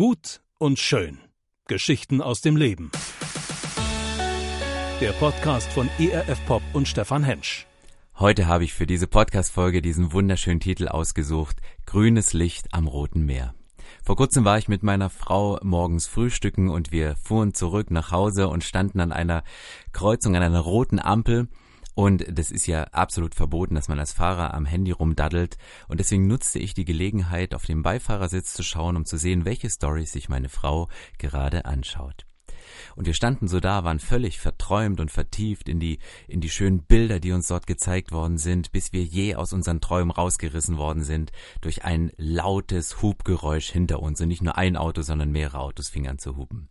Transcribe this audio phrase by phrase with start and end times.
[0.00, 1.18] Gut und schön.
[1.68, 2.90] Geschichten aus dem Leben.
[4.98, 7.66] Der Podcast von ERF Pop und Stefan Hensch.
[8.18, 13.54] Heute habe ich für diese Podcast-Folge diesen wunderschönen Titel ausgesucht: Grünes Licht am Roten Meer.
[14.02, 18.48] Vor kurzem war ich mit meiner Frau morgens frühstücken und wir fuhren zurück nach Hause
[18.48, 19.44] und standen an einer
[19.92, 21.46] Kreuzung, an einer roten Ampel
[22.00, 25.58] und das ist ja absolut verboten, dass man als Fahrer am Handy rumdaddelt.
[25.86, 29.68] Und deswegen nutzte ich die Gelegenheit, auf dem Beifahrersitz zu schauen, um zu sehen, welche
[29.68, 32.24] Storys sich meine Frau gerade anschaut.
[32.96, 36.84] Und wir standen so da, waren völlig verträumt und vertieft in die, in die schönen
[36.84, 41.02] Bilder, die uns dort gezeigt worden sind, bis wir je aus unseren Träumen rausgerissen worden
[41.02, 44.22] sind durch ein lautes Hubgeräusch hinter uns.
[44.22, 46.70] Und nicht nur ein Auto, sondern mehrere Autos fingen an zu hupen.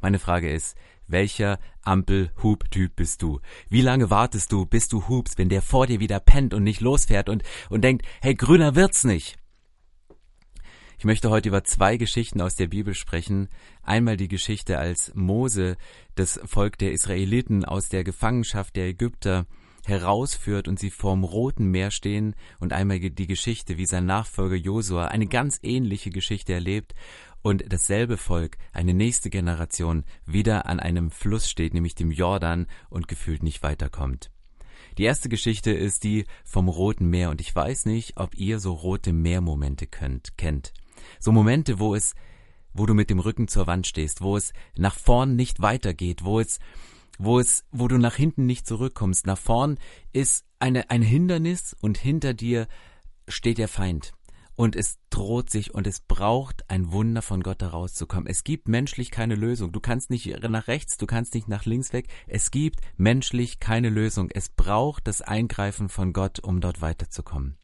[0.00, 3.40] Meine Frage ist, welcher Ampel-Hub-Typ bist du?
[3.68, 6.80] Wie lange wartest du, bis du hubst, wenn der vor dir wieder pennt und nicht
[6.80, 9.36] losfährt und, und denkt, hey, grüner wird's nicht?
[10.98, 13.48] Ich möchte heute über zwei Geschichten aus der Bibel sprechen.
[13.82, 15.76] Einmal die Geschichte, als Mose
[16.14, 19.46] das Volk der Israeliten aus der Gefangenschaft der Ägypter
[19.86, 25.06] herausführt und sie vorm Roten Meer stehen und einmal die Geschichte, wie sein Nachfolger Josua
[25.06, 26.94] eine ganz ähnliche Geschichte erlebt
[27.42, 33.08] und dasselbe Volk, eine nächste Generation, wieder an einem Fluss steht, nämlich dem Jordan, und
[33.08, 34.30] gefühlt nicht weiterkommt.
[34.98, 38.72] Die erste Geschichte ist die vom Roten Meer, und ich weiß nicht, ob ihr so
[38.72, 40.72] rote Meermomente könnt, kennt.
[41.18, 42.14] So Momente, wo es,
[42.74, 46.40] wo du mit dem Rücken zur Wand stehst, wo es nach vorn nicht weitergeht, wo
[46.40, 46.58] es,
[47.18, 49.26] wo es, wo du nach hinten nicht zurückkommst.
[49.26, 49.78] Nach vorn
[50.12, 52.68] ist eine, ein Hindernis und hinter dir
[53.28, 54.12] steht der Feind
[54.60, 58.26] und es droht sich und es braucht ein Wunder von Gott herauszukommen.
[58.26, 59.72] Es gibt menschlich keine Lösung.
[59.72, 62.08] Du kannst nicht nach rechts, du kannst nicht nach links weg.
[62.26, 64.28] Es gibt menschlich keine Lösung.
[64.30, 67.56] Es braucht das Eingreifen von Gott, um dort weiterzukommen.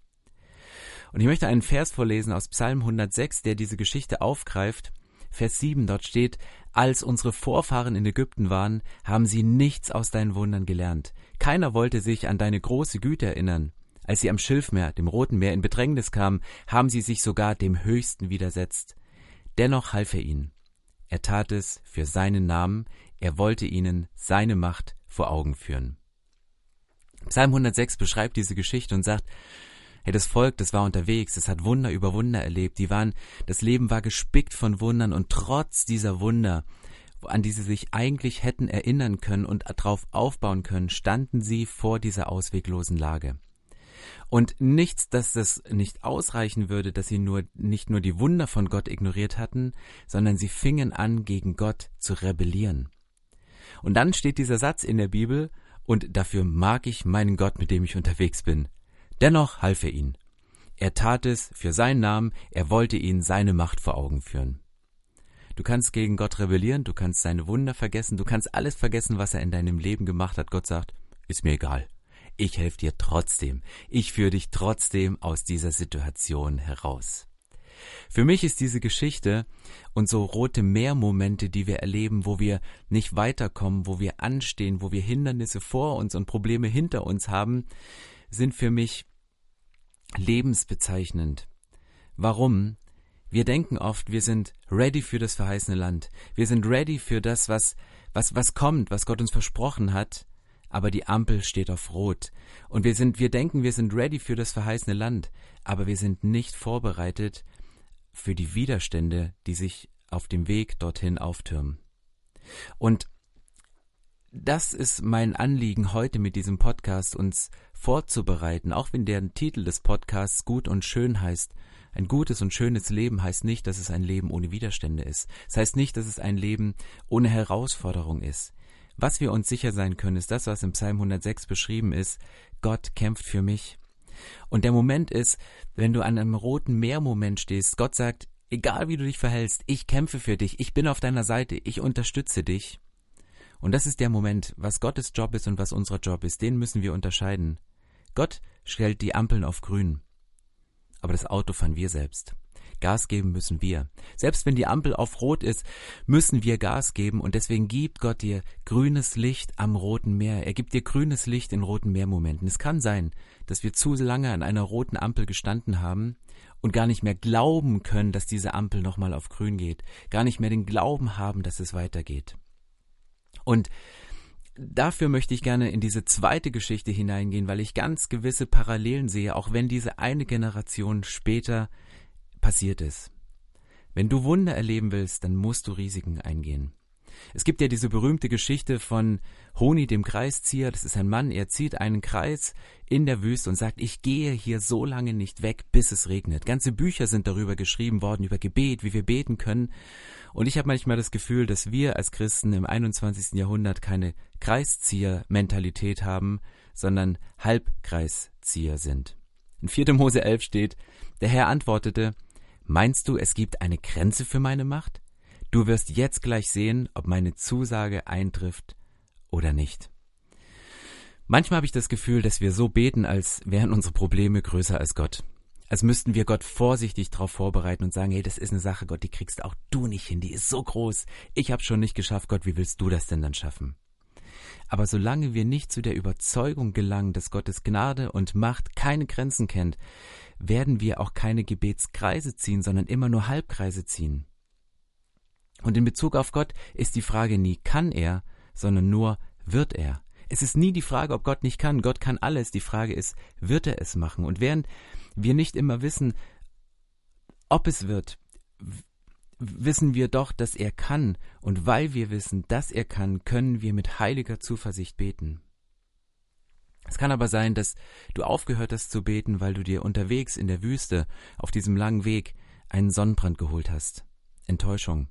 [1.13, 4.95] Und ich möchte einen Vers vorlesen aus Psalm 106, der diese Geschichte aufgreift.
[5.31, 6.39] Vers 7, dort steht,
[6.73, 11.13] als unsere Vorfahren in Ägypten waren, haben sie nichts aus deinen Wundern gelernt.
[11.41, 13.73] Keiner wollte sich an deine große Güte erinnern.
[14.07, 17.83] Als sie am Schilfmeer, dem Roten Meer, in Bedrängnis kamen, haben sie sich sogar dem
[17.85, 18.97] Höchsten widersetzt.
[19.59, 20.53] Dennoch half er ihnen.
[21.09, 22.87] Er tat es für seinen Namen,
[23.21, 25.97] er wollte ihnen seine Macht vor Augen führen.
[27.29, 29.25] Psalm 106 beschreibt diese Geschichte und sagt,
[30.05, 33.15] hey, das Volk, das war unterwegs, es hat Wunder über Wunder erlebt, die waren,
[33.47, 36.65] das Leben war gespickt von Wundern und trotz dieser Wunder,
[37.23, 41.99] an die sie sich eigentlich hätten erinnern können und darauf aufbauen können, standen sie vor
[41.99, 43.39] dieser ausweglosen Lage.
[44.29, 48.69] Und nichts, dass das nicht ausreichen würde, dass sie nur nicht nur die Wunder von
[48.69, 49.73] Gott ignoriert hatten,
[50.07, 52.89] sondern sie fingen an, gegen Gott zu rebellieren.
[53.83, 55.51] Und dann steht dieser Satz in der Bibel,
[55.85, 58.69] und dafür mag ich meinen Gott, mit dem ich unterwegs bin.
[59.21, 60.19] Dennoch half er ihnen.
[60.77, 64.61] Er tat es für seinen Namen, er wollte ihnen seine Macht vor Augen führen.
[65.55, 69.33] Du kannst gegen Gott rebellieren, du kannst seine Wunder vergessen, du kannst alles vergessen, was
[69.33, 70.51] er in deinem Leben gemacht hat.
[70.51, 70.93] Gott sagt,
[71.29, 71.87] ist mir egal
[72.37, 73.63] ich helfe dir trotzdem.
[73.89, 77.27] Ich führe dich trotzdem aus dieser Situation heraus.
[78.09, 79.47] Für mich ist diese Geschichte
[79.93, 84.93] und so rote Meermomente, die wir erleben, wo wir nicht weiterkommen, wo wir anstehen, wo
[84.93, 87.67] wir Hindernisse vor uns und Probleme hinter uns haben,
[88.31, 89.05] sind für mich
[90.17, 91.49] lebensbezeichnend.
[92.17, 92.77] Warum?
[93.29, 96.09] Wir denken oft, wir sind ready für das verheißene Land.
[96.35, 97.77] Wir sind ready für das, was,
[98.13, 100.27] was, was kommt, was Gott uns versprochen hat
[100.69, 102.33] aber die Ampel steht auf Rot.
[102.69, 105.31] Und wir sind, wir denken, wir sind ready für das verheißene Land,
[105.65, 107.45] aber wir sind nicht vorbereitet
[108.13, 111.79] für die Widerstände, die sich auf dem Weg dorthin auftürmen.
[112.79, 113.09] Und
[114.33, 119.81] das ist mein Anliegen heute mit diesem Podcast, uns vorzubereiten, auch wenn der Titel des
[119.81, 121.55] Podcasts gut und schön heißt.
[121.93, 125.31] Ein gutes und schönes Leben heißt nicht, dass es ein Leben ohne Widerstände ist.
[125.49, 126.75] Es heißt nicht, dass es ein Leben
[127.09, 128.53] ohne Herausforderung ist.
[128.97, 132.19] Was wir uns sicher sein können, ist das, was im Psalm 106 beschrieben ist.
[132.63, 133.79] Gott kämpft für mich.
[134.49, 135.39] Und der Moment ist,
[135.75, 139.87] wenn du an einem roten Meermoment stehst, Gott sagt, egal wie du dich verhältst, ich
[139.87, 142.81] kämpfe für dich, ich bin auf deiner Seite, ich unterstütze dich.
[143.61, 146.57] Und das ist der Moment, was Gottes Job ist und was unser Job ist, den
[146.57, 147.59] müssen wir unterscheiden.
[148.15, 150.01] Gott stellt die Ampeln auf grün,
[151.03, 152.35] aber das Auto fahren wir selbst.
[152.81, 153.89] Gas geben müssen wir.
[154.17, 155.65] Selbst wenn die Ampel auf Rot ist,
[156.07, 160.47] müssen wir Gas geben und deswegen gibt Gott dir grünes Licht am Roten Meer.
[160.47, 162.47] Er gibt dir grünes Licht in Roten Meermomenten.
[162.47, 163.13] Es kann sein,
[163.47, 166.17] dass wir zu lange an einer roten Ampel gestanden haben
[166.61, 170.41] und gar nicht mehr glauben können, dass diese Ampel nochmal auf grün geht, gar nicht
[170.41, 172.37] mehr den Glauben haben, dass es weitergeht.
[173.45, 173.69] Und
[174.57, 179.37] dafür möchte ich gerne in diese zweite Geschichte hineingehen, weil ich ganz gewisse Parallelen sehe,
[179.37, 181.69] auch wenn diese eine Generation später
[182.41, 183.11] passiert ist.
[183.95, 186.73] Wenn du Wunder erleben willst, dann musst du Risiken eingehen.
[187.35, 189.21] Es gibt ja diese berühmte Geschichte von
[189.59, 190.71] Honi dem Kreiszieher.
[190.71, 192.55] Das ist ein Mann, er zieht einen Kreis
[192.89, 196.47] in der Wüste und sagt, ich gehe hier so lange nicht weg, bis es regnet.
[196.47, 199.73] Ganze Bücher sind darüber geschrieben worden, über Gebet, wie wir beten können.
[200.33, 203.39] Und ich habe manchmal das Gefühl, dass wir als Christen im 21.
[203.39, 206.41] Jahrhundert keine Kreiszieher-Mentalität haben,
[206.75, 209.17] sondern Halbkreiszieher sind.
[209.63, 209.95] In 4.
[209.95, 210.77] Mose 11 steht,
[211.23, 212.15] der Herr antwortete,
[212.69, 215.01] Meinst du, es gibt eine Grenze für meine Macht?
[215.53, 218.75] Du wirst jetzt gleich sehen, ob meine Zusage eintrifft
[219.31, 219.89] oder nicht.
[221.29, 224.97] Manchmal habe ich das Gefühl, dass wir so beten, als wären unsere Probleme größer als
[224.97, 225.23] Gott.
[225.69, 229.05] Als müssten wir Gott vorsichtig darauf vorbereiten und sagen, hey, das ist eine Sache, Gott,
[229.05, 231.07] die kriegst auch du nicht hin, die ist so groß.
[231.35, 233.77] Ich habe schon nicht geschafft, Gott, wie willst du das denn dann schaffen?
[234.69, 239.47] Aber solange wir nicht zu der Überzeugung gelangen, dass Gottes Gnade und Macht keine Grenzen
[239.47, 239.79] kennt,
[240.39, 244.27] werden wir auch keine Gebetskreise ziehen, sondern immer nur Halbkreise ziehen.
[245.63, 248.23] Und in Bezug auf Gott ist die Frage nie kann er,
[248.55, 250.03] sondern nur wird er.
[250.29, 251.83] Es ist nie die Frage, ob Gott nicht kann.
[251.83, 252.51] Gott kann alles.
[252.51, 254.25] Die Frage ist, wird er es machen?
[254.25, 254.67] Und während
[255.15, 256.15] wir nicht immer wissen,
[257.49, 258.19] ob es wird,
[259.39, 261.19] wissen wir doch, dass er kann.
[261.41, 265.41] Und weil wir wissen, dass er kann, können wir mit heiliger Zuversicht beten.
[266.89, 267.75] Es kann aber sein, dass
[268.15, 271.07] du aufgehört hast zu beten, weil du dir unterwegs in der Wüste
[271.37, 272.35] auf diesem langen Weg
[272.69, 274.05] einen Sonnenbrand geholt hast.
[274.47, 275.09] Enttäuschung.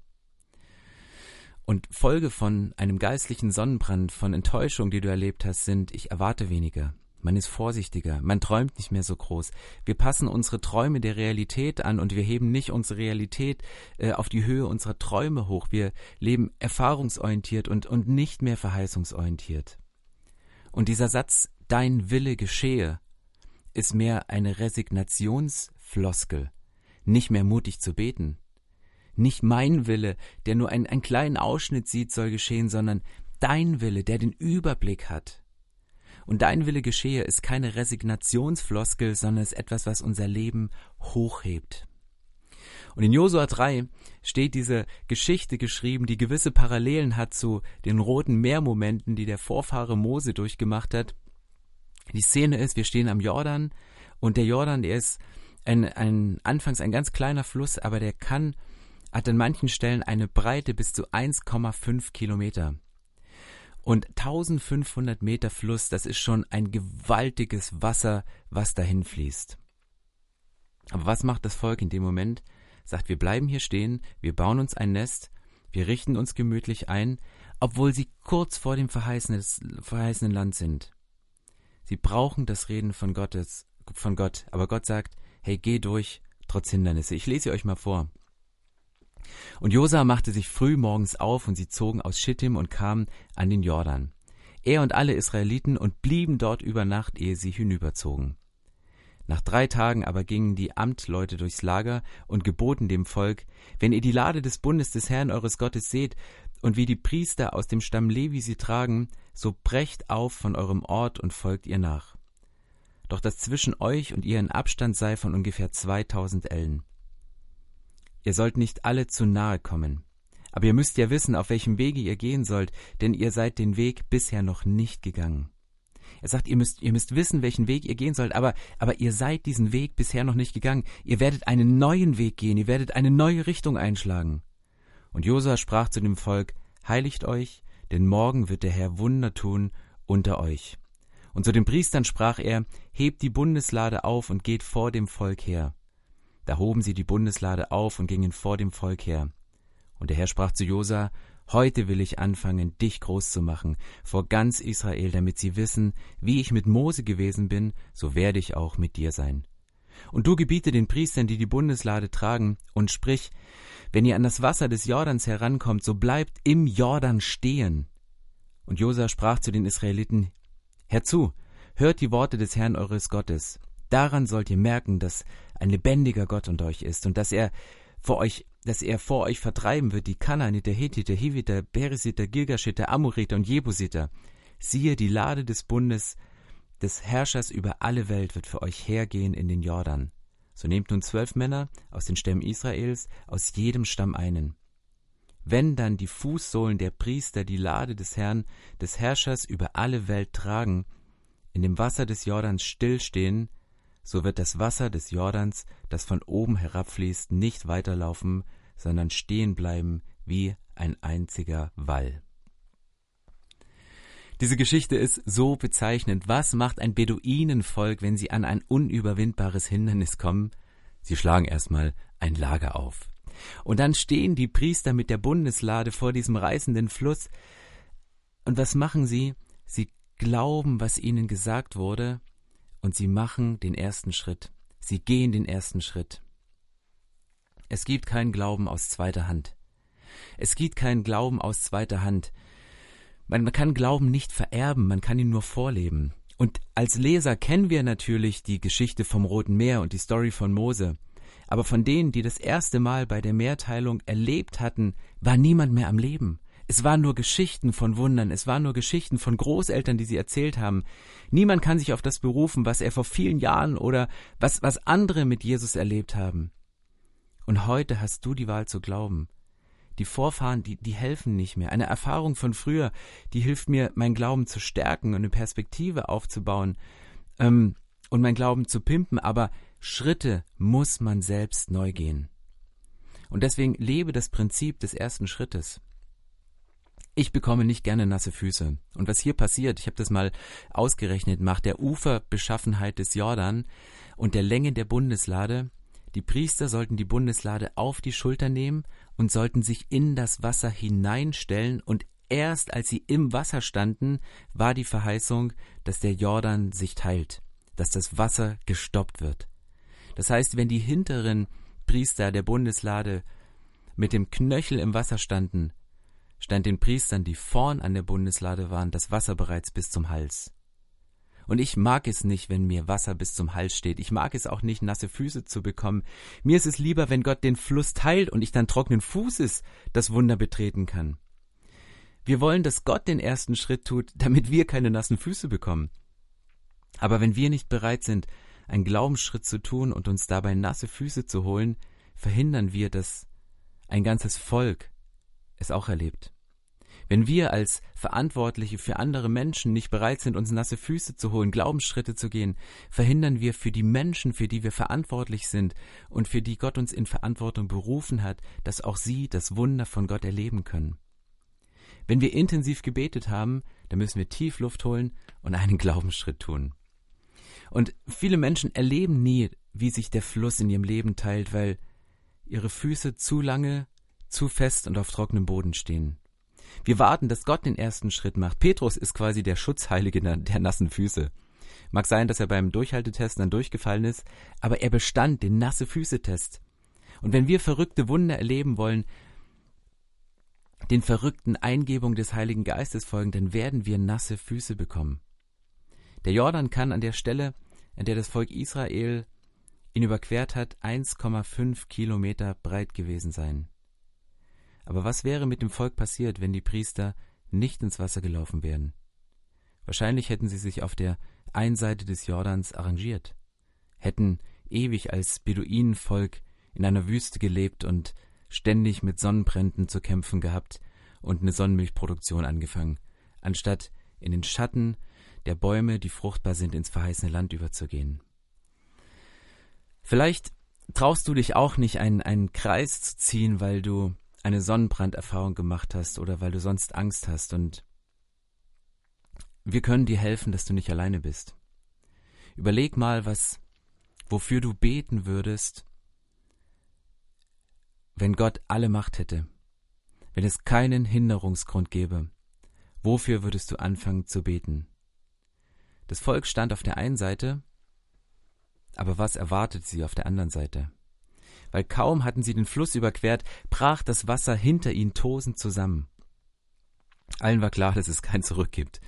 [1.66, 6.50] Und Folge von einem geistlichen Sonnenbrand, von Enttäuschung, die du erlebt hast, sind, ich erwarte
[6.50, 6.94] weniger.
[7.26, 9.50] Man ist vorsichtiger, man träumt nicht mehr so groß.
[9.84, 13.64] Wir passen unsere Träume der Realität an und wir heben nicht unsere Realität
[13.98, 15.66] äh, auf die Höhe unserer Träume hoch.
[15.72, 19.80] Wir leben erfahrungsorientiert und, und nicht mehr verheißungsorientiert.
[20.72, 23.00] Und dieser Satz, dein Wille geschehe,
[23.74, 26.52] ist mehr eine Resignationsfloskel,
[27.06, 28.38] nicht mehr mutig zu beten,
[29.16, 33.02] nicht mein Wille, der nur einen, einen kleinen Ausschnitt sieht, soll geschehen, sondern
[33.40, 35.42] dein Wille, der den Überblick hat.
[36.26, 40.70] Und dein Wille geschehe ist keine Resignationsfloskel, sondern ist etwas, was unser Leben
[41.00, 41.88] hochhebt.
[42.96, 43.88] Und in Josua 3
[44.24, 49.98] steht diese Geschichte geschrieben, die gewisse Parallelen hat zu den roten Meermomenten, die der Vorfahre
[49.98, 51.16] Mose durchgemacht hat.
[52.14, 53.72] Die Szene ist, wir stehen am Jordan
[54.20, 55.20] und der Jordan, der ist
[55.66, 58.56] ein, ein anfangs ein ganz kleiner Fluss, aber der kann
[59.12, 62.76] hat an manchen Stellen eine Breite bis zu 1,5 Kilometer.
[63.86, 69.60] Und 1500 Meter Fluss, das ist schon ein gewaltiges Wasser, was dahin fließt.
[70.90, 72.44] Aber was macht das Volk in dem Moment?
[72.84, 75.30] Sagt, wir bleiben hier stehen, wir bauen uns ein Nest,
[75.72, 77.20] wir richten uns gemütlich ein,
[77.60, 80.92] obwohl sie kurz vor dem verheißenen Land sind.
[81.84, 86.72] Sie brauchen das Reden von Gottes, von Gott, aber Gott sagt, hey, geh durch, trotz
[86.72, 87.14] Hindernisse.
[87.14, 88.10] Ich lese euch mal vor.
[89.60, 93.50] Und Josa machte sich früh morgens auf, und sie zogen aus Schittim und kamen an
[93.50, 94.12] den Jordan.
[94.64, 98.36] Er und alle Israeliten und blieben dort über Nacht, ehe sie hinüberzogen.
[99.28, 103.46] Nach drei Tagen aber gingen die Amtleute durchs Lager und geboten dem Volk,
[103.80, 106.16] wenn ihr die Lade des Bundes des Herrn eures Gottes seht,
[106.62, 110.84] und wie die Priester aus dem Stamm Levi sie tragen, so brecht auf von eurem
[110.84, 112.16] Ort und folgt ihr nach.
[113.08, 116.84] Doch dass zwischen euch und ihr ein Abstand sei von ungefähr zweitausend Ellen.
[118.26, 120.04] Ihr sollt nicht alle zu nahe kommen.
[120.52, 123.78] Aber ihr müsst ja wissen, auf welchem Wege ihr gehen sollt, denn ihr seid den
[123.78, 125.50] Weg bisher noch nicht gegangen.
[126.22, 129.14] Er sagt, ihr müsst, ihr müsst wissen, welchen Weg ihr gehen sollt, aber, aber ihr
[129.14, 130.84] seid diesen Weg bisher noch nicht gegangen.
[131.04, 134.42] Ihr werdet einen neuen Weg gehen, ihr werdet eine neue Richtung einschlagen.
[135.12, 136.54] Und Josua sprach zu dem Volk,
[136.88, 139.72] Heiligt euch, denn morgen wird der Herr Wunder tun
[140.08, 140.78] unter euch.
[141.34, 145.42] Und zu den Priestern sprach er, Hebt die Bundeslade auf und geht vor dem Volk
[145.42, 145.76] her.
[146.46, 149.30] Da hoben sie die Bundeslade auf und gingen vor dem Volk her.
[150.00, 151.12] Und der Herr sprach zu Josa,
[151.52, 156.42] Heute will ich anfangen, dich groß zu machen vor ganz Israel, damit sie wissen, wie
[156.42, 159.46] ich mit Mose gewesen bin, so werde ich auch mit dir sein.
[160.12, 163.30] Und du gebiete den Priestern, die die Bundeslade tragen, und sprich,
[163.92, 167.88] wenn ihr an das Wasser des Jordans herankommt, so bleibt im Jordan stehen.
[168.66, 170.32] Und Josa sprach zu den Israeliten,
[170.88, 171.32] Herzu,
[171.76, 173.60] hört die Worte des Herrn eures Gottes.
[173.90, 175.24] Daran sollt ihr merken, dass
[175.60, 177.52] ein lebendiger Gott unter euch ist und dass er
[178.00, 183.36] vor euch, dass er vor euch vertreiben wird die Kanaaniter, Hethiter, Hiviter, Beresiter, Gilgashiter, Amoriter
[183.36, 184.10] und Jebusiter.
[184.60, 186.16] Siehe, die Lade des Bundes
[186.82, 190.12] des Herrschers über alle Welt wird für euch hergehen in den Jordan.
[190.54, 194.56] So nehmt nun zwölf Männer aus den Stämmen Israels, aus jedem Stamm einen.
[195.44, 198.46] Wenn dann die Fußsohlen der Priester die Lade des Herrn,
[198.82, 200.86] des Herrschers über alle Welt tragen,
[201.54, 203.50] in dem Wasser des Jordans stillstehen,
[204.06, 208.44] so wird das Wasser des Jordans, das von oben herabfließt, nicht weiterlaufen,
[208.78, 212.22] sondern stehen bleiben wie ein einziger Wall.
[214.42, 216.28] Diese Geschichte ist so bezeichnend.
[216.28, 220.52] Was macht ein Beduinenvolk, wenn sie an ein unüberwindbares Hindernis kommen?
[221.02, 223.10] Sie schlagen erstmal ein Lager auf.
[223.64, 227.30] Und dann stehen die Priester mit der Bundeslade vor diesem reißenden Fluss.
[228.44, 229.34] Und was machen sie?
[229.66, 232.22] Sie glauben, was ihnen gesagt wurde,
[232.86, 234.52] und sie machen den ersten Schritt.
[234.80, 236.22] Sie gehen den ersten Schritt.
[237.68, 239.56] Es gibt keinen Glauben aus zweiter Hand.
[240.38, 242.32] Es gibt keinen Glauben aus zweiter Hand.
[243.28, 246.14] Man kann Glauben nicht vererben, man kann ihn nur vorleben.
[246.38, 250.54] Und als Leser kennen wir natürlich die Geschichte vom Roten Meer und die Story von
[250.54, 250.96] Mose.
[251.48, 255.88] Aber von denen, die das erste Mal bei der Mehrteilung erlebt hatten, war niemand mehr
[255.88, 256.40] am Leben.
[256.68, 260.58] Es waren nur Geschichten von Wundern, es waren nur Geschichten von Großeltern, die sie erzählt
[260.58, 260.84] haben.
[261.30, 264.08] Niemand kann sich auf das berufen, was er vor vielen Jahren oder
[264.40, 266.52] was, was andere mit Jesus erlebt haben.
[267.46, 269.28] Und heute hast du die Wahl zu glauben.
[270.00, 271.72] Die Vorfahren, die, die helfen nicht mehr.
[271.72, 272.92] Eine Erfahrung von früher,
[273.34, 276.78] die hilft mir, mein Glauben zu stärken und eine Perspektive aufzubauen
[277.40, 277.76] ähm,
[278.10, 282.28] und mein Glauben zu pimpen, aber Schritte muss man selbst neu gehen.
[283.30, 285.80] Und deswegen lebe das Prinzip des ersten Schrittes.
[287.16, 288.78] Ich bekomme nicht gerne nasse Füße.
[288.98, 290.32] Und was hier passiert, ich habe das mal
[290.72, 293.66] ausgerechnet, macht der Uferbeschaffenheit des Jordan
[294.18, 295.72] und der Länge der Bundeslade
[296.16, 298.84] die Priester sollten die Bundeslade auf die Schulter nehmen
[299.18, 304.20] und sollten sich in das Wasser hineinstellen, und erst als sie im Wasser standen,
[304.54, 305.52] war die Verheißung,
[305.84, 307.44] dass der Jordan sich teilt,
[307.76, 309.50] dass das Wasser gestoppt wird.
[310.16, 311.48] Das heißt, wenn die hinteren
[311.86, 313.22] Priester der Bundeslade
[313.98, 315.74] mit dem Knöchel im Wasser standen,
[316.46, 320.54] stand den Priestern, die vorn an der Bundeslade waren, das Wasser bereits bis zum Hals.
[321.48, 324.00] Und ich mag es nicht, wenn mir Wasser bis zum Hals steht.
[324.00, 326.04] Ich mag es auch nicht, nasse Füße zu bekommen.
[326.44, 330.12] Mir ist es lieber, wenn Gott den Fluss teilt und ich dann trockenen Fußes das
[330.12, 331.18] Wunder betreten kann.
[332.26, 335.90] Wir wollen, dass Gott den ersten Schritt tut, damit wir keine nassen Füße bekommen.
[337.00, 338.28] Aber wenn wir nicht bereit sind,
[338.68, 341.76] einen Glaubensschritt zu tun und uns dabei nasse Füße zu holen,
[342.14, 343.26] verhindern wir, dass
[343.88, 344.92] ein ganzes Volk
[345.58, 346.35] es auch erlebt.
[347.08, 351.52] Wenn wir als Verantwortliche für andere Menschen nicht bereit sind, uns nasse Füße zu holen,
[351.52, 352.56] Glaubensschritte zu gehen,
[352.90, 355.76] verhindern wir für die Menschen, für die wir verantwortlich sind
[356.10, 360.08] und für die Gott uns in Verantwortung berufen hat, dass auch sie das Wunder von
[360.08, 360.98] Gott erleben können.
[362.08, 366.74] Wenn wir intensiv gebetet haben, dann müssen wir tief Luft holen und einen Glaubensschritt tun.
[367.70, 371.78] Und viele Menschen erleben nie, wie sich der Fluss in ihrem Leben teilt, weil
[372.46, 373.88] ihre Füße zu lange,
[374.28, 376.18] zu fest und auf trockenem Boden stehen.
[376.84, 378.60] Wir warten, dass Gott den ersten Schritt macht.
[378.60, 381.32] Petrus ist quasi der Schutzheilige der nassen Füße.
[381.92, 384.24] Mag sein, dass er beim Durchhaltetest dann durchgefallen ist,
[384.60, 386.62] aber er bestand den nasse Füße-Test.
[387.22, 389.06] Und wenn wir verrückte Wunder erleben wollen,
[390.92, 395.20] den verrückten Eingebungen des Heiligen Geistes folgen, dann werden wir nasse Füße bekommen.
[396.26, 397.54] Der Jordan kann an der Stelle,
[397.96, 399.26] an der das Volk Israel
[399.94, 403.70] ihn überquert hat, 1,5 Kilometer breit gewesen sein.
[404.86, 407.16] Aber was wäre mit dem Volk passiert, wenn die Priester
[407.52, 408.94] nicht ins Wasser gelaufen wären?
[409.86, 411.18] Wahrscheinlich hätten sie sich auf der
[411.54, 413.36] einen Seite des Jordans arrangiert,
[413.98, 414.40] hätten
[414.70, 416.42] ewig als Beduinenvolk
[416.74, 418.14] in einer Wüste gelebt und
[418.50, 420.80] ständig mit Sonnenbränden zu kämpfen gehabt
[421.22, 423.00] und eine Sonnenmilchproduktion angefangen,
[423.42, 424.98] anstatt in den Schatten
[425.46, 428.22] der Bäume, die fruchtbar sind, ins verheißene Land überzugehen.
[430.02, 430.54] Vielleicht
[430.94, 435.96] traust du dich auch nicht, einen, einen Kreis zu ziehen, weil du eine Sonnenbranderfahrung gemacht
[435.96, 437.84] hast oder weil du sonst Angst hast und
[439.64, 441.56] wir können dir helfen, dass du nicht alleine bist.
[442.56, 443.60] Überleg mal, was,
[444.30, 445.88] wofür du beten würdest,
[448.14, 449.48] wenn Gott alle Macht hätte,
[450.36, 452.30] wenn es keinen Hinderungsgrund gäbe.
[453.02, 454.86] Wofür würdest du anfangen zu beten?
[456.06, 457.64] Das Volk stand auf der einen Seite,
[458.96, 460.92] aber was erwartet sie auf der anderen Seite?
[461.72, 466.08] Weil kaum hatten sie den Fluss überquert, brach das Wasser hinter ihnen tosend zusammen.
[467.40, 469.02] Allen war klar, dass es kein Zurück gibt.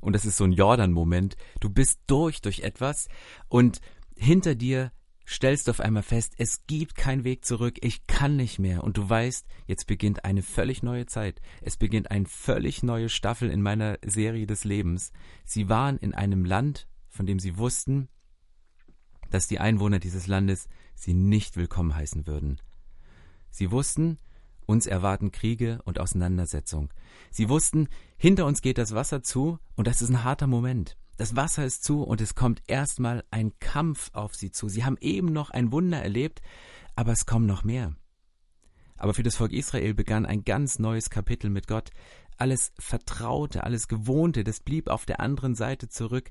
[0.00, 1.36] Und das ist so ein Jordan-Moment.
[1.60, 3.08] Du bist durch durch etwas
[3.48, 3.80] und
[4.16, 4.92] hinter dir
[5.26, 8.84] stellst du auf einmal fest, es gibt keinen Weg zurück, ich kann nicht mehr.
[8.84, 11.40] Und du weißt, jetzt beginnt eine völlig neue Zeit.
[11.62, 15.12] Es beginnt eine völlig neue Staffel in meiner Serie des Lebens.
[15.44, 18.08] Sie waren in einem Land, von dem sie wussten,
[19.30, 22.60] dass die Einwohner dieses Landes sie nicht willkommen heißen würden.
[23.50, 24.18] Sie wussten,
[24.66, 26.92] uns erwarten Kriege und Auseinandersetzung.
[27.30, 30.96] Sie wussten, hinter uns geht das Wasser zu und das ist ein harter Moment.
[31.16, 34.68] Das Wasser ist zu und es kommt erstmal ein Kampf auf sie zu.
[34.68, 36.42] Sie haben eben noch ein Wunder erlebt,
[36.96, 37.94] aber es kommen noch mehr.
[38.96, 41.90] Aber für das Volk Israel begann ein ganz neues Kapitel mit Gott.
[42.36, 46.30] Alles Vertraute, alles Gewohnte, das blieb auf der anderen Seite zurück.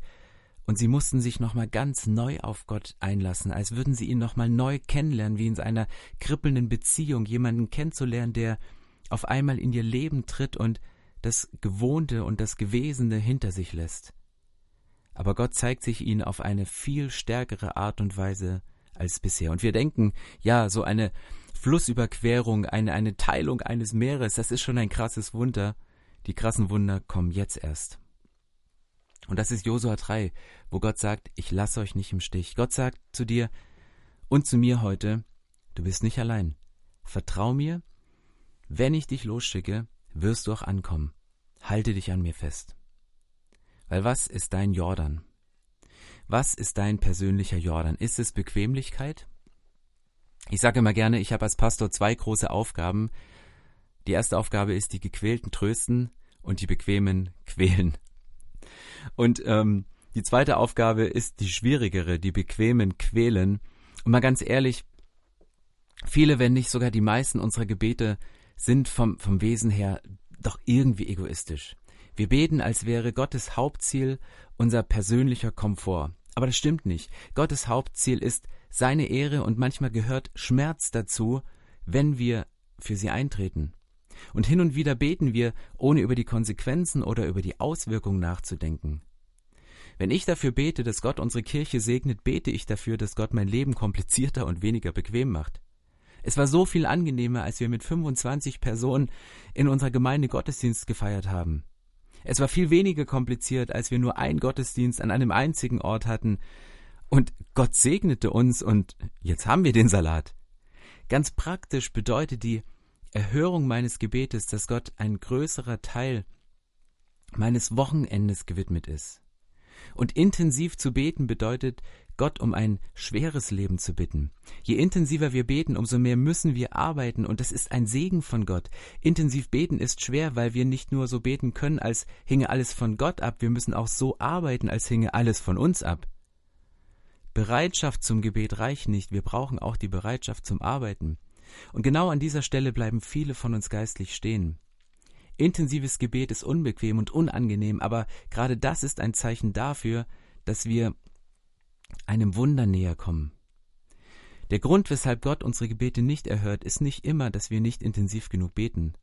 [0.66, 4.50] Und sie mussten sich nochmal ganz neu auf Gott einlassen, als würden sie ihn nochmal
[4.50, 5.88] neu kennenlernen, wie in einer
[6.20, 8.58] kribbelnden Beziehung, jemanden kennenzulernen, der
[9.10, 10.80] auf einmal in ihr Leben tritt und
[11.22, 14.14] das Gewohnte und das Gewesene hinter sich lässt.
[15.14, 18.62] Aber Gott zeigt sich ihnen auf eine viel stärkere Art und Weise
[18.96, 19.52] als bisher.
[19.52, 21.12] Und wir denken, ja, so eine
[21.60, 25.76] Flussüberquerung, eine, eine Teilung eines Meeres, das ist schon ein krasses Wunder.
[26.26, 28.00] Die krassen Wunder kommen jetzt erst.
[29.28, 30.34] Und das ist Josua 3,
[30.70, 32.56] wo Gott sagt, ich lasse euch nicht im Stich.
[32.56, 33.50] Gott sagt zu dir
[34.28, 35.24] und zu mir heute,
[35.76, 36.56] du bist nicht allein.
[37.04, 37.82] Vertrau mir,
[38.68, 41.14] wenn ich dich losschicke, wirst du auch ankommen.
[41.62, 42.76] Halte dich an mir fest.
[43.88, 45.24] Weil was ist dein Jordan?
[46.28, 47.96] Was ist dein persönlicher Jordan?
[47.96, 49.28] Ist es Bequemlichkeit?
[50.50, 53.10] Ich sage immer gerne, ich habe als Pastor zwei große Aufgaben.
[54.08, 56.12] Die erste Aufgabe ist, die Gequälten trösten
[56.42, 57.98] und die Bequemen quälen.
[59.16, 63.60] Und ähm, die zweite Aufgabe ist die schwierigere, die Bequemen quälen.
[64.04, 64.84] Und mal ganz ehrlich,
[66.06, 68.18] viele, wenn nicht sogar die meisten unserer Gebete
[68.56, 70.02] sind vom, vom Wesen her
[70.40, 71.76] doch irgendwie egoistisch.
[72.16, 74.20] Wir beten, als wäre Gottes Hauptziel
[74.58, 76.12] unser persönlicher Komfort.
[76.36, 77.10] Aber das stimmt nicht.
[77.34, 81.42] Gottes Hauptziel ist seine Ehre und manchmal gehört Schmerz dazu,
[81.86, 82.46] wenn wir
[82.80, 83.74] für sie eintreten.
[84.34, 89.02] Und hin und wieder beten wir, ohne über die Konsequenzen oder über die Auswirkungen nachzudenken.
[89.98, 93.48] Wenn ich dafür bete, dass Gott unsere Kirche segnet, bete ich dafür, dass Gott mein
[93.48, 95.62] Leben komplizierter und weniger bequem macht.
[96.24, 99.12] Es war so viel angenehmer, als wir mit 25 Personen
[99.54, 101.64] in unserer Gemeinde Gottesdienst gefeiert haben.
[102.24, 106.40] Es war viel weniger kompliziert, als wir nur einen Gottesdienst an einem einzigen Ort hatten.
[107.10, 110.34] Und Gott segnete uns und jetzt haben wir den Salat.
[111.10, 112.64] Ganz praktisch bedeutet die
[113.14, 116.26] Erhörung meines Gebetes, dass Gott ein größerer Teil
[117.36, 119.22] meines Wochenendes gewidmet ist.
[119.96, 121.82] Und intensiv zu beten bedeutet,
[122.18, 124.32] Gott um ein schweres Leben zu bitten.
[124.64, 128.46] Je intensiver wir beten, umso mehr müssen wir arbeiten, und das ist ein Segen von
[128.46, 128.70] Gott.
[129.02, 132.98] Intensiv beten ist schwer, weil wir nicht nur so beten können, als hinge alles von
[132.98, 136.08] Gott ab, wir müssen auch so arbeiten, als hinge alles von uns ab.
[137.34, 141.18] Bereitschaft zum Gebet reicht nicht, wir brauchen auch die Bereitschaft zum Arbeiten.
[141.72, 144.58] Und genau an dieser Stelle bleiben viele von uns geistlich stehen.
[145.38, 150.06] Intensives Gebet ist unbequem und unangenehm, aber gerade das ist ein Zeichen dafür,
[150.46, 150.94] dass wir
[152.06, 153.32] einem Wunder näher kommen.
[154.52, 158.30] Der Grund, weshalb Gott unsere Gebete nicht erhört, ist nicht immer, dass wir nicht intensiv
[158.30, 158.94] genug beten.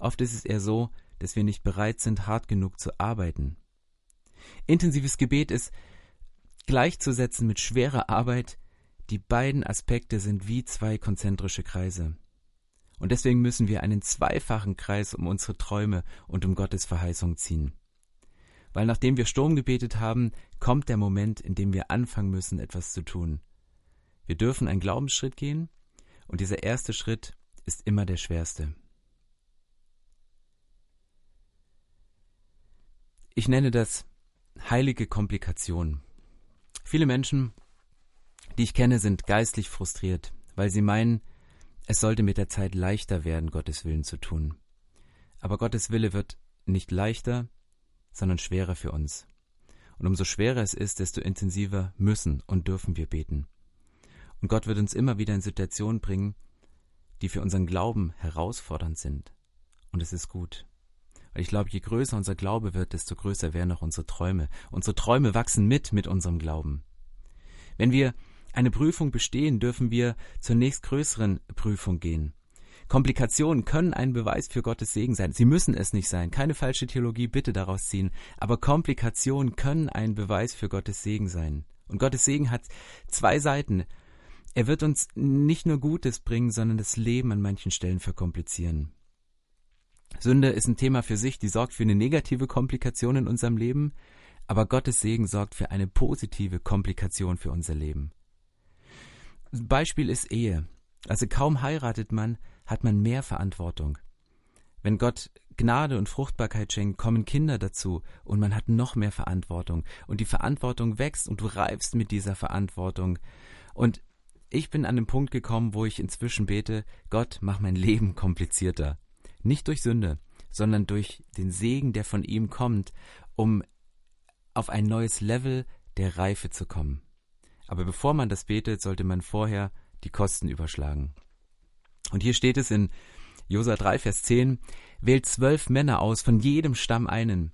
[0.00, 3.56] Oft ist es eher so, dass wir nicht bereit sind, hart genug zu arbeiten.
[4.66, 5.70] Intensives Gebet ist
[6.66, 8.58] gleichzusetzen mit schwerer Arbeit.
[9.10, 12.14] Die beiden Aspekte sind wie zwei konzentrische Kreise.
[13.00, 17.72] Und deswegen müssen wir einen zweifachen Kreis um unsere Träume und um Gottes Verheißung ziehen.
[18.72, 22.92] Weil nachdem wir Sturm gebetet haben, kommt der Moment, in dem wir anfangen müssen, etwas
[22.92, 23.40] zu tun.
[24.26, 25.68] Wir dürfen einen Glaubensschritt gehen,
[26.28, 28.72] und dieser erste Schritt ist immer der schwerste.
[33.34, 34.06] Ich nenne das
[34.68, 36.00] heilige Komplikation.
[36.84, 37.52] Viele Menschen,
[38.60, 41.22] die ich kenne, sind geistlich frustriert, weil sie meinen,
[41.86, 44.54] es sollte mit der Zeit leichter werden, Gottes Willen zu tun.
[45.38, 47.48] Aber Gottes Wille wird nicht leichter,
[48.12, 49.26] sondern schwerer für uns.
[49.96, 53.46] Und umso schwerer es ist, desto intensiver müssen und dürfen wir beten.
[54.42, 56.34] Und Gott wird uns immer wieder in Situationen bringen,
[57.22, 59.32] die für unseren Glauben herausfordernd sind.
[59.90, 60.66] Und es ist gut.
[61.32, 64.50] Weil ich glaube, je größer unser Glaube wird, desto größer werden auch unsere Träume.
[64.70, 66.84] Unsere Träume wachsen mit mit unserem Glauben.
[67.78, 68.12] Wenn wir
[68.52, 72.34] eine Prüfung bestehen, dürfen wir zur nächstgrößeren Prüfung gehen.
[72.88, 75.32] Komplikationen können ein Beweis für Gottes Segen sein.
[75.32, 76.32] Sie müssen es nicht sein.
[76.32, 78.10] Keine falsche Theologie bitte daraus ziehen.
[78.36, 81.64] Aber Komplikationen können ein Beweis für Gottes Segen sein.
[81.86, 82.62] Und Gottes Segen hat
[83.06, 83.84] zwei Seiten.
[84.54, 88.90] Er wird uns nicht nur Gutes bringen, sondern das Leben an manchen Stellen verkomplizieren.
[90.18, 93.92] Sünde ist ein Thema für sich, die sorgt für eine negative Komplikation in unserem Leben,
[94.48, 98.10] aber Gottes Segen sorgt für eine positive Komplikation für unser Leben.
[99.52, 100.66] Beispiel ist Ehe.
[101.08, 103.98] Also kaum heiratet man, hat man mehr Verantwortung.
[104.82, 109.84] Wenn Gott Gnade und Fruchtbarkeit schenkt, kommen Kinder dazu und man hat noch mehr Verantwortung.
[110.06, 113.18] Und die Verantwortung wächst und du reifst mit dieser Verantwortung.
[113.74, 114.02] Und
[114.48, 118.98] ich bin an den Punkt gekommen, wo ich inzwischen bete, Gott, mach mein Leben komplizierter.
[119.42, 120.18] Nicht durch Sünde,
[120.50, 122.92] sondern durch den Segen, der von ihm kommt,
[123.36, 123.62] um
[124.54, 127.02] auf ein neues Level der Reife zu kommen.
[127.70, 129.70] Aber bevor man das betet, sollte man vorher
[130.02, 131.14] die Kosten überschlagen.
[132.10, 132.90] Und hier steht es in
[133.46, 134.58] Josa 3, Vers 10,
[135.00, 137.52] wählt zwölf Männer aus, von jedem Stamm einen.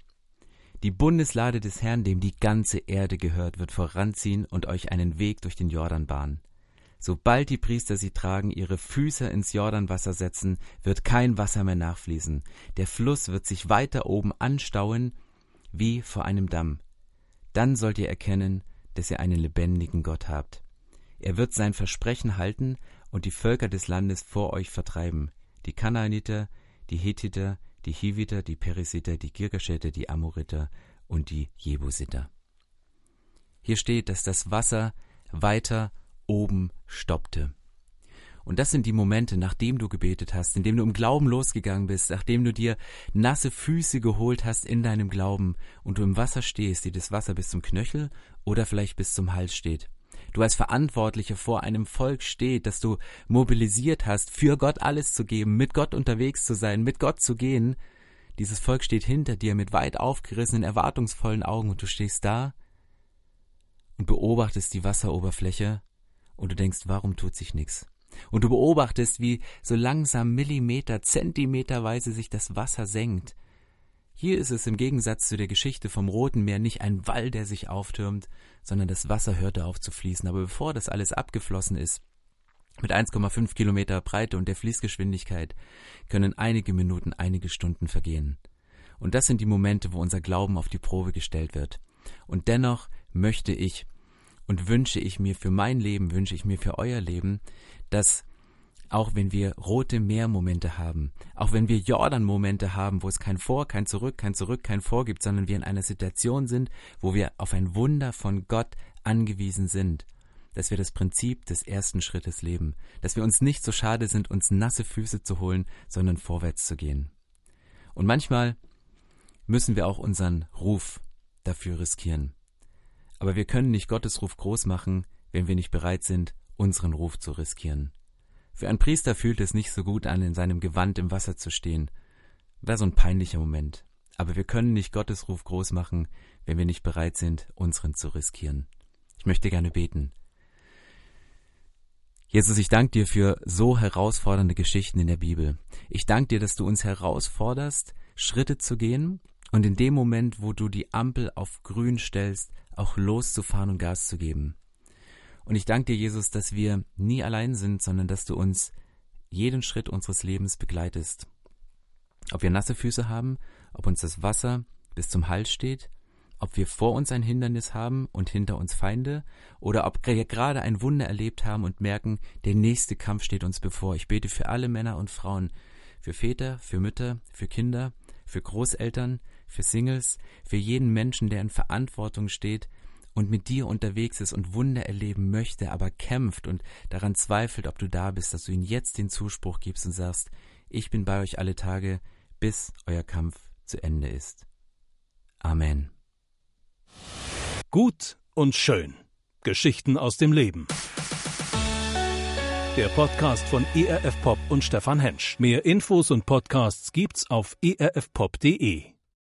[0.82, 5.42] Die Bundeslade des Herrn, dem die ganze Erde gehört, wird voranziehen und euch einen Weg
[5.42, 6.40] durch den Jordan bahnen.
[6.98, 12.42] Sobald die Priester sie tragen, ihre Füße ins Jordanwasser setzen, wird kein Wasser mehr nachfließen.
[12.78, 15.12] Der Fluss wird sich weiter oben anstauen
[15.72, 16.78] wie vor einem Damm.
[17.52, 18.62] Dann sollt ihr erkennen,
[18.98, 20.62] dass ihr einen lebendigen Gott habt.
[21.18, 22.76] Er wird sein Versprechen halten
[23.10, 25.30] und die Völker des Landes vor euch vertreiben,
[25.64, 26.48] die Kanaaniter,
[26.90, 30.70] die Hethiter, die Hiviter, die Perisiter, die Girgaschäter, die Amoriter
[31.06, 32.30] und die Jebusiter.
[33.62, 34.92] Hier steht, dass das Wasser
[35.30, 35.92] weiter
[36.26, 37.54] oben stoppte.
[38.44, 42.10] Und das sind die Momente, nachdem du gebetet hast, indem du im Glauben losgegangen bist,
[42.10, 42.76] nachdem du dir
[43.12, 47.34] nasse Füße geholt hast in deinem Glauben und du im Wasser stehst, die das Wasser
[47.34, 48.08] bis zum Knöchel
[48.46, 49.90] oder vielleicht bis zum Hals steht.
[50.32, 52.96] Du als Verantwortlicher vor einem Volk steht, dass du
[53.28, 57.36] mobilisiert hast, für Gott alles zu geben, mit Gott unterwegs zu sein, mit Gott zu
[57.36, 57.76] gehen.
[58.38, 62.54] Dieses Volk steht hinter dir mit weit aufgerissenen, erwartungsvollen Augen und du stehst da
[63.98, 65.82] und beobachtest die Wasseroberfläche
[66.36, 67.86] und du denkst, warum tut sich nichts?
[68.30, 73.36] Und du beobachtest, wie so langsam Millimeter, Zentimeterweise sich das Wasser senkt.
[74.18, 77.44] Hier ist es im Gegensatz zu der Geschichte vom Roten Meer nicht ein Wall, der
[77.44, 78.30] sich auftürmt,
[78.62, 80.26] sondern das Wasser hörte auf zu fließen.
[80.26, 82.00] Aber bevor das alles abgeflossen ist,
[82.80, 85.54] mit 1,5 Kilometer Breite und der Fließgeschwindigkeit,
[86.08, 88.38] können einige Minuten, einige Stunden vergehen.
[88.98, 91.78] Und das sind die Momente, wo unser Glauben auf die Probe gestellt wird.
[92.26, 93.86] Und dennoch möchte ich
[94.46, 97.40] und wünsche ich mir für mein Leben, wünsche ich mir für euer Leben,
[97.90, 98.24] dass
[98.90, 103.66] auch wenn wir rote Meermomente haben, auch wenn wir Jordan-Momente haben, wo es kein Vor,
[103.66, 106.70] kein Zurück, kein Zurück, kein Vor gibt, sondern wir in einer Situation sind,
[107.00, 110.06] wo wir auf ein Wunder von Gott angewiesen sind,
[110.54, 114.30] dass wir das Prinzip des ersten Schrittes leben, dass wir uns nicht so schade sind,
[114.30, 117.10] uns nasse Füße zu holen, sondern vorwärts zu gehen.
[117.94, 118.56] Und manchmal
[119.46, 121.00] müssen wir auch unseren Ruf
[121.44, 122.34] dafür riskieren.
[123.18, 127.18] Aber wir können nicht Gottes Ruf groß machen, wenn wir nicht bereit sind, unseren Ruf
[127.18, 127.92] zu riskieren.
[128.56, 131.50] Für einen Priester fühlt es nicht so gut an, in seinem Gewand im Wasser zu
[131.50, 131.90] stehen.
[132.62, 133.84] Wäre so ein peinlicher Moment.
[134.16, 136.08] Aber wir können nicht Gottes Ruf groß machen,
[136.46, 138.66] wenn wir nicht bereit sind, unseren zu riskieren.
[139.18, 140.10] Ich möchte gerne beten.
[142.28, 145.58] Jesus, ich danke dir für so herausfordernde Geschichten in der Bibel.
[145.90, 149.20] Ich danke dir, dass du uns herausforderst, Schritte zu gehen
[149.52, 154.06] und in dem Moment, wo du die Ampel auf grün stellst, auch loszufahren und Gas
[154.06, 154.56] zu geben.
[155.46, 158.72] Und ich danke dir, Jesus, dass wir nie allein sind, sondern dass du uns
[159.30, 161.28] jeden Schritt unseres Lebens begleitest.
[162.32, 163.38] Ob wir nasse Füße haben,
[163.72, 164.64] ob uns das Wasser
[164.96, 165.88] bis zum Hals steht,
[166.40, 169.24] ob wir vor uns ein Hindernis haben und hinter uns Feinde,
[169.60, 173.60] oder ob wir gerade ein Wunder erlebt haben und merken, der nächste Kampf steht uns
[173.60, 173.94] bevor.
[173.94, 175.52] Ich bete für alle Männer und Frauen,
[176.00, 177.92] für Väter, für Mütter, für Kinder,
[178.24, 182.68] für Großeltern, für Singles, für jeden Menschen, der in Verantwortung steht
[183.16, 187.78] und mit dir unterwegs ist und Wunder erleben möchte, aber kämpft und daran zweifelt, ob
[187.78, 190.30] du da bist, dass du ihm jetzt den Zuspruch gibst und sagst,
[190.68, 192.00] ich bin bei euch alle Tage,
[192.38, 194.46] bis euer Kampf zu Ende ist.
[195.38, 195.90] Amen.
[197.70, 198.94] Gut und schön.
[199.42, 200.66] Geschichten aus dem Leben.
[202.76, 205.38] Der Podcast von ERF Pop und Stefan Hensch.
[205.38, 208.95] Mehr Infos und Podcasts gibt's auf erfpop.de.